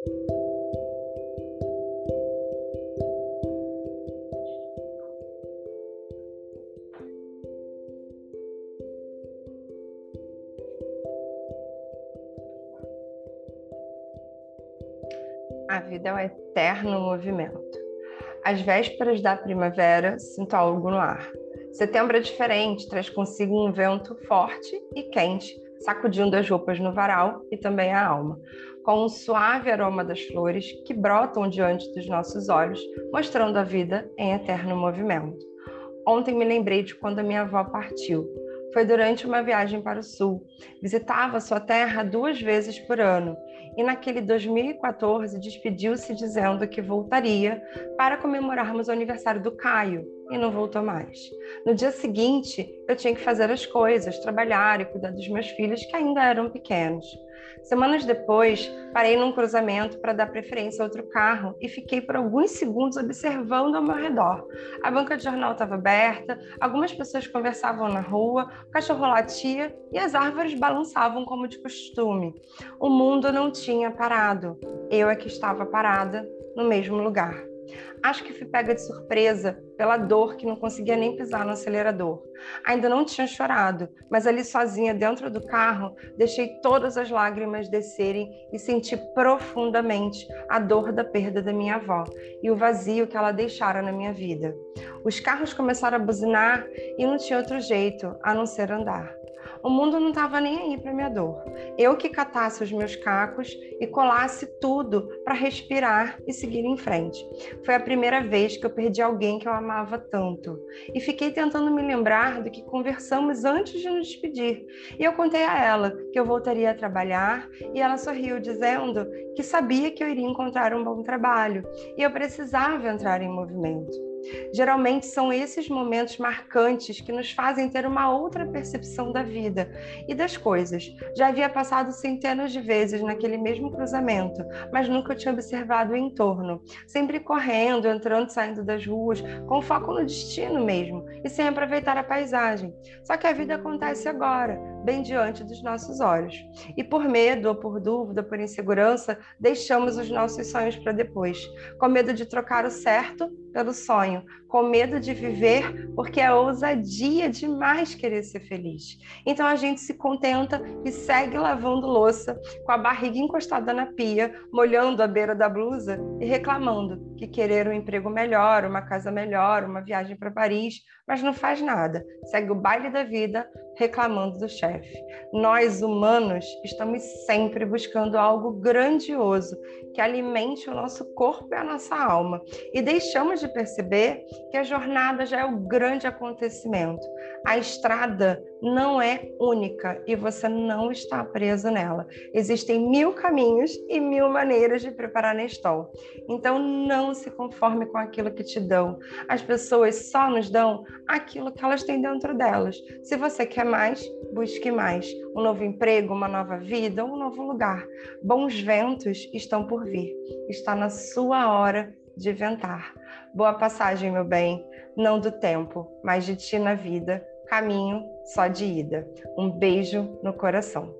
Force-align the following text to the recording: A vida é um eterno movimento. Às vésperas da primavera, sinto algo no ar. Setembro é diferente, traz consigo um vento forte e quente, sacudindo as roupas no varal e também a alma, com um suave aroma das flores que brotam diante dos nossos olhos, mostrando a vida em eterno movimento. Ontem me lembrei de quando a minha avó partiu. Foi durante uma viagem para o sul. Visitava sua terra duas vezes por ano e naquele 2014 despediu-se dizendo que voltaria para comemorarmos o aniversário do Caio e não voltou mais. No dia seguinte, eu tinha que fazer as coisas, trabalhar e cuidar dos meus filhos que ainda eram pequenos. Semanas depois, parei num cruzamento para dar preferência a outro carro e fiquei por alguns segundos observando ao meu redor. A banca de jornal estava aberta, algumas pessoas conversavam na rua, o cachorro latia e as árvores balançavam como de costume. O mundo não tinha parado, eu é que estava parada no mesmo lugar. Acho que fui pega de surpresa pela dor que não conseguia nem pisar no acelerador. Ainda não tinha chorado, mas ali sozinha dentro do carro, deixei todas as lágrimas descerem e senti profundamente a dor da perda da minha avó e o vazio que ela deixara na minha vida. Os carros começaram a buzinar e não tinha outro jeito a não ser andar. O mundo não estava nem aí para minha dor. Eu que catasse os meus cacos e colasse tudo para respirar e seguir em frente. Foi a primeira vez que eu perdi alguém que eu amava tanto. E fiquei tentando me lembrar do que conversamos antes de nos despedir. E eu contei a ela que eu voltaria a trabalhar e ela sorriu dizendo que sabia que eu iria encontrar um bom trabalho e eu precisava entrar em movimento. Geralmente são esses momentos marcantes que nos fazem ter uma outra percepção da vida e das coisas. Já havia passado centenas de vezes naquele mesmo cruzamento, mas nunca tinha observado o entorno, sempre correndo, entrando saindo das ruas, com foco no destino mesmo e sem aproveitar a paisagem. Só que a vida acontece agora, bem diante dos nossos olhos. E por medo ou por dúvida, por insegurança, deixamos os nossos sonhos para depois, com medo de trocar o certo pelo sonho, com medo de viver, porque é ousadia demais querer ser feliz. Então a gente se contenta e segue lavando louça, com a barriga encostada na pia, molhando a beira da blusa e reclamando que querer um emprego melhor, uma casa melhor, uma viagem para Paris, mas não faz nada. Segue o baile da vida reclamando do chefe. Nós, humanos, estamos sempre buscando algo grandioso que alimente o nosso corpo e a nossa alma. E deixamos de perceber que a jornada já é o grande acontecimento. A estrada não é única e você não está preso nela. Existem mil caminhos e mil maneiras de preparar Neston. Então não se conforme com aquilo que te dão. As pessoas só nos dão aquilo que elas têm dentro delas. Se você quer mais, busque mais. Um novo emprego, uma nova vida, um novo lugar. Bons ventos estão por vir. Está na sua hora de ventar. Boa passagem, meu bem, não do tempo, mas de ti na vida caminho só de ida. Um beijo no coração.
A 0.00 0.06
vida 15.80 16.08
é 16.08 16.14
um 16.14 16.18
eterno 16.18 17.00
movimento. 17.00 17.60
Às 18.42 18.62
vésperas 18.62 19.20
da 19.20 19.36
primavera, 19.36 20.18
sinto 20.18 20.54
algo 20.54 20.90
no 20.90 20.96
ar. 20.96 21.30
Setembro 21.72 22.16
é 22.16 22.20
diferente, 22.20 22.88
traz 22.88 23.10
consigo 23.10 23.66
um 23.66 23.70
vento 23.70 24.14
forte 24.26 24.74
e 24.96 25.02
quente, 25.02 25.54
sacudindo 25.80 26.36
as 26.36 26.48
roupas 26.48 26.78
no 26.78 26.92
varal 26.92 27.42
e 27.50 27.56
também 27.56 27.92
a 27.92 28.06
alma, 28.06 28.38
com 28.84 29.04
um 29.04 29.08
suave 29.08 29.70
aroma 29.70 30.04
das 30.04 30.20
flores 30.26 30.72
que 30.86 30.94
brotam 30.94 31.48
diante 31.48 31.92
dos 31.94 32.06
nossos 32.06 32.48
olhos, 32.48 32.80
mostrando 33.12 33.56
a 33.56 33.62
vida 33.62 34.10
em 34.16 34.32
eterno 34.32 34.76
movimento. 34.76 35.38
Ontem 36.06 36.34
me 36.34 36.44
lembrei 36.44 36.82
de 36.82 36.94
quando 36.94 37.18
a 37.18 37.22
minha 37.22 37.42
avó 37.42 37.62
partiu. 37.64 38.26
Foi 38.72 38.84
durante 38.84 39.26
uma 39.26 39.42
viagem 39.42 39.82
para 39.82 40.00
o 40.00 40.02
sul. 40.02 40.46
Visitava 40.80 41.40
sua 41.40 41.60
terra 41.60 42.02
duas 42.02 42.40
vezes 42.40 42.78
por 42.78 43.00
ano 43.00 43.36
e 43.76 43.82
naquele 43.82 44.20
2014 44.20 45.38
despediu-se 45.38 46.14
dizendo 46.14 46.66
que 46.68 46.80
voltaria 46.80 47.62
para 47.96 48.16
comemorarmos 48.16 48.88
o 48.88 48.92
aniversário 48.92 49.42
do 49.42 49.52
Caio 49.52 50.06
e 50.30 50.38
não 50.38 50.50
voltou 50.50 50.82
mais. 50.82 51.18
No 51.66 51.74
dia 51.74 51.90
seguinte, 51.90 52.68
eu 52.88 52.96
tinha 52.96 53.14
que 53.14 53.20
fazer 53.20 53.50
as 53.50 53.66
coisas, 53.66 54.18
trabalhar 54.20 54.80
e 54.80 54.84
cuidar 54.84 55.10
dos 55.10 55.28
meus 55.28 55.48
filhos 55.50 55.84
que 55.84 55.96
ainda 55.96 56.22
eram 56.22 56.48
pequenos. 56.48 57.04
Semanas 57.62 58.04
depois, 58.04 58.66
parei 58.92 59.16
num 59.16 59.32
cruzamento 59.32 59.98
para 59.98 60.12
dar 60.12 60.30
preferência 60.30 60.82
a 60.82 60.84
outro 60.84 61.06
carro 61.08 61.54
e 61.60 61.68
fiquei 61.68 62.00
por 62.00 62.16
alguns 62.16 62.52
segundos 62.52 62.96
observando 62.96 63.76
ao 63.76 63.82
meu 63.82 63.96
redor. 63.96 64.46
A 64.82 64.90
banca 64.90 65.16
de 65.16 65.24
jornal 65.24 65.52
estava 65.52 65.74
aberta, 65.74 66.38
algumas 66.60 66.92
pessoas 66.92 67.26
conversavam 67.26 67.88
na 67.88 68.00
rua, 68.00 68.48
o 68.66 68.70
cachorro 68.70 69.06
latia 69.06 69.74
e 69.92 69.98
as 69.98 70.14
árvores 70.14 70.54
balançavam 70.54 71.24
como 71.24 71.46
de 71.46 71.58
costume. 71.58 72.34
O 72.78 72.88
mundo 72.88 73.32
não 73.32 73.50
tinha 73.50 73.90
parado, 73.90 74.58
eu 74.90 75.08
é 75.08 75.16
que 75.16 75.28
estava 75.28 75.66
parada 75.66 76.26
no 76.56 76.64
mesmo 76.64 76.96
lugar. 76.96 77.49
Acho 78.02 78.24
que 78.24 78.32
fui 78.32 78.46
pega 78.46 78.74
de 78.74 78.80
surpresa 78.80 79.58
pela 79.76 79.96
dor 79.96 80.36
que 80.36 80.46
não 80.46 80.56
conseguia 80.56 80.96
nem 80.96 81.16
pisar 81.16 81.44
no 81.44 81.52
acelerador. 81.52 82.22
Ainda 82.64 82.88
não 82.88 83.04
tinha 83.04 83.26
chorado, 83.26 83.88
mas 84.10 84.26
ali 84.26 84.44
sozinha 84.44 84.94
dentro 84.94 85.30
do 85.30 85.44
carro, 85.46 85.94
deixei 86.16 86.60
todas 86.62 86.96
as 86.96 87.10
lágrimas 87.10 87.68
descerem 87.68 88.30
e 88.52 88.58
senti 88.58 88.96
profundamente 89.14 90.26
a 90.48 90.58
dor 90.58 90.92
da 90.92 91.04
perda 91.04 91.42
da 91.42 91.52
minha 91.52 91.76
avó 91.76 92.04
e 92.42 92.50
o 92.50 92.56
vazio 92.56 93.06
que 93.06 93.16
ela 93.16 93.32
deixara 93.32 93.82
na 93.82 93.92
minha 93.92 94.12
vida. 94.12 94.54
Os 95.04 95.20
carros 95.20 95.52
começaram 95.52 95.96
a 95.96 96.00
buzinar 96.00 96.66
e 96.98 97.06
não 97.06 97.16
tinha 97.16 97.38
outro 97.38 97.60
jeito 97.60 98.14
a 98.22 98.34
não 98.34 98.46
ser 98.46 98.70
andar. 98.70 99.19
O 99.62 99.68
mundo 99.68 100.00
não 100.00 100.08
estava 100.08 100.40
nem 100.40 100.58
aí 100.58 100.78
para 100.78 100.92
minha 100.92 101.08
dor. 101.08 101.36
Eu 101.76 101.96
que 101.96 102.08
catasse 102.08 102.62
os 102.62 102.72
meus 102.72 102.96
cacos 102.96 103.56
e 103.78 103.86
colasse 103.86 104.46
tudo 104.60 105.08
para 105.24 105.34
respirar 105.34 106.18
e 106.26 106.32
seguir 106.32 106.64
em 106.64 106.76
frente. 106.76 107.24
Foi 107.64 107.74
a 107.74 107.80
primeira 107.80 108.22
vez 108.22 108.56
que 108.56 108.64
eu 108.64 108.70
perdi 108.70 109.02
alguém 109.02 109.38
que 109.38 109.46
eu 109.46 109.52
amava 109.52 109.98
tanto. 109.98 110.58
E 110.94 111.00
fiquei 111.00 111.30
tentando 111.30 111.70
me 111.70 111.82
lembrar 111.82 112.42
do 112.42 112.50
que 112.50 112.62
conversamos 112.62 113.44
antes 113.44 113.80
de 113.80 113.90
nos 113.90 114.08
despedir. 114.08 114.66
E 114.98 115.04
eu 115.04 115.12
contei 115.12 115.44
a 115.44 115.62
ela 115.62 115.96
que 116.12 116.18
eu 116.18 116.24
voltaria 116.24 116.70
a 116.70 116.74
trabalhar 116.74 117.48
e 117.74 117.80
ela 117.80 117.98
sorriu 117.98 118.40
dizendo 118.40 119.06
que 119.36 119.42
sabia 119.42 119.90
que 119.90 120.02
eu 120.02 120.08
iria 120.08 120.26
encontrar 120.26 120.74
um 120.74 120.82
bom 120.82 121.02
trabalho 121.02 121.62
e 121.96 122.02
eu 122.02 122.10
precisava 122.10 122.88
entrar 122.88 123.22
em 123.22 123.28
movimento. 123.28 124.09
Geralmente 124.52 125.06
são 125.06 125.32
esses 125.32 125.68
momentos 125.68 126.18
marcantes 126.18 127.00
que 127.00 127.12
nos 127.12 127.30
fazem 127.30 127.68
ter 127.68 127.86
uma 127.86 128.12
outra 128.12 128.46
percepção 128.46 129.12
da 129.12 129.22
vida 129.22 129.70
e 130.08 130.14
das 130.14 130.36
coisas. 130.36 130.94
Já 131.16 131.28
havia 131.28 131.48
passado 131.48 131.92
centenas 131.92 132.52
de 132.52 132.60
vezes 132.60 133.00
naquele 133.00 133.36
mesmo 133.36 133.70
cruzamento, 133.70 134.44
mas 134.72 134.88
nunca 134.88 135.14
tinha 135.14 135.32
observado 135.32 135.92
o 135.92 135.96
entorno, 135.96 136.62
sempre 136.86 137.20
correndo, 137.20 137.88
entrando 137.88 138.30
saindo 138.30 138.64
das 138.64 138.86
ruas, 138.86 139.22
com 139.46 139.62
foco 139.62 139.92
no 139.92 140.04
destino 140.04 140.64
mesmo 140.64 141.04
e 141.24 141.28
sem 141.28 141.48
aproveitar 141.48 141.96
a 141.96 142.04
paisagem. 142.04 142.74
Só 143.04 143.16
que 143.16 143.26
a 143.26 143.32
vida 143.32 143.54
acontece 143.54 144.08
agora, 144.08 144.58
bem 144.84 145.02
diante 145.02 145.44
dos 145.44 145.62
nossos 145.62 146.00
olhos. 146.00 146.34
E 146.76 146.82
por 146.82 147.08
medo 147.08 147.48
ou 147.48 147.54
por 147.54 147.80
dúvida, 147.80 148.22
por 148.22 148.38
insegurança, 148.38 149.18
deixamos 149.38 149.96
os 149.96 150.10
nossos 150.10 150.46
sonhos 150.50 150.76
para 150.76 150.92
depois, 150.92 151.38
com 151.78 151.88
medo 151.88 152.12
de 152.12 152.26
trocar 152.26 152.64
o 152.64 152.70
certo 152.70 153.30
pelo 153.52 153.72
sonho, 153.72 154.24
com 154.48 154.62
medo 154.62 155.00
de 155.00 155.12
viver, 155.12 155.90
porque 155.94 156.20
é 156.20 156.32
ousadia 156.32 157.28
demais 157.28 157.94
querer 157.94 158.22
ser 158.22 158.40
feliz. 158.40 158.98
Então 159.26 159.46
a 159.46 159.56
gente 159.56 159.80
se 159.80 159.94
contenta 159.94 160.62
e 160.84 160.90
segue 160.90 161.36
lavando 161.36 161.86
louça, 161.86 162.40
com 162.64 162.72
a 162.72 162.78
barriga 162.78 163.18
encostada 163.18 163.72
na 163.72 163.86
pia, 163.86 164.32
molhando 164.52 165.02
a 165.02 165.06
beira 165.06 165.34
da 165.34 165.48
blusa 165.48 165.98
e 166.20 166.24
reclamando 166.24 167.14
que 167.16 167.26
querer 167.26 167.68
um 167.68 167.72
emprego 167.72 168.08
melhor, 168.08 168.64
uma 168.64 168.82
casa 168.82 169.10
melhor, 169.10 169.64
uma 169.64 169.80
viagem 169.80 170.16
para 170.16 170.30
Paris, 170.30 170.82
mas 171.06 171.22
não 171.22 171.32
faz 171.32 171.60
nada. 171.60 172.04
Segue 172.26 172.50
o 172.50 172.54
baile 172.54 172.90
da 172.90 173.04
vida 173.04 173.48
reclamando 173.80 174.38
do 174.38 174.48
chefe. 174.48 175.02
Nós, 175.32 175.80
humanos, 175.80 176.44
estamos 176.62 177.02
sempre 177.24 177.64
buscando 177.64 178.18
algo 178.18 178.52
grandioso 178.52 179.56
que 179.94 180.00
alimente 180.00 180.68
o 180.68 180.74
nosso 180.74 181.04
corpo 181.14 181.48
e 181.50 181.56
a 181.56 181.64
nossa 181.64 181.96
alma. 181.96 182.42
E 182.72 182.82
deixamos 182.82 183.40
de 183.40 183.48
perceber 183.48 184.24
que 184.50 184.56
a 184.56 184.62
jornada 184.62 185.24
já 185.24 185.40
é 185.40 185.44
o 185.44 185.56
grande 185.56 186.06
acontecimento. 186.06 187.06
A 187.46 187.56
estrada 187.56 188.42
não 188.60 189.00
é 189.00 189.30
única 189.40 190.02
e 190.06 190.14
você 190.14 190.48
não 190.48 190.92
está 190.92 191.24
preso 191.24 191.70
nela. 191.70 192.06
Existem 192.34 192.88
mil 192.88 193.14
caminhos 193.14 193.72
e 193.88 193.98
mil 193.98 194.28
maneiras 194.28 194.82
de 194.82 194.90
preparar 194.90 195.34
Neston. 195.34 195.90
Então 196.28 196.58
não 196.58 197.14
se 197.14 197.30
conforme 197.30 197.86
com 197.86 197.98
aquilo 197.98 198.30
que 198.30 198.44
te 198.44 198.60
dão. 198.60 198.98
As 199.28 199.40
pessoas 199.40 200.10
só 200.10 200.28
nos 200.28 200.50
dão 200.50 200.84
aquilo 201.08 201.52
que 201.52 201.64
elas 201.64 201.82
têm 201.82 202.02
dentro 202.02 202.36
delas. 202.36 202.76
Se 203.02 203.16
você 203.16 203.46
quer 203.46 203.64
mais, 203.70 204.04
busque 204.34 204.70
mais. 204.70 205.10
Um 205.34 205.40
novo 205.40 205.64
emprego, 205.64 206.12
uma 206.12 206.28
nova 206.28 206.58
vida, 206.58 207.04
um 207.04 207.16
novo 207.16 207.42
lugar. 207.42 207.86
Bons 208.22 208.60
ventos 208.60 209.28
estão 209.32 209.66
por 209.66 209.84
vir. 209.84 210.12
Está 210.48 210.74
na 210.74 210.90
sua 210.90 211.50
hora 211.50 211.94
de 212.16 212.32
ventar. 212.32 212.92
Boa 213.34 213.54
passagem, 213.54 214.10
meu 214.10 214.24
bem, 214.24 214.62
não 214.96 215.20
do 215.20 215.30
tempo, 215.30 215.86
mas 216.04 216.26
de 216.26 216.36
ti 216.36 216.58
na 216.58 216.74
vida 216.74 217.24
caminho 217.50 218.04
só 218.26 218.46
de 218.46 218.64
ida. 218.64 219.08
Um 219.36 219.50
beijo 219.50 220.18
no 220.22 220.32
coração. 220.32 220.94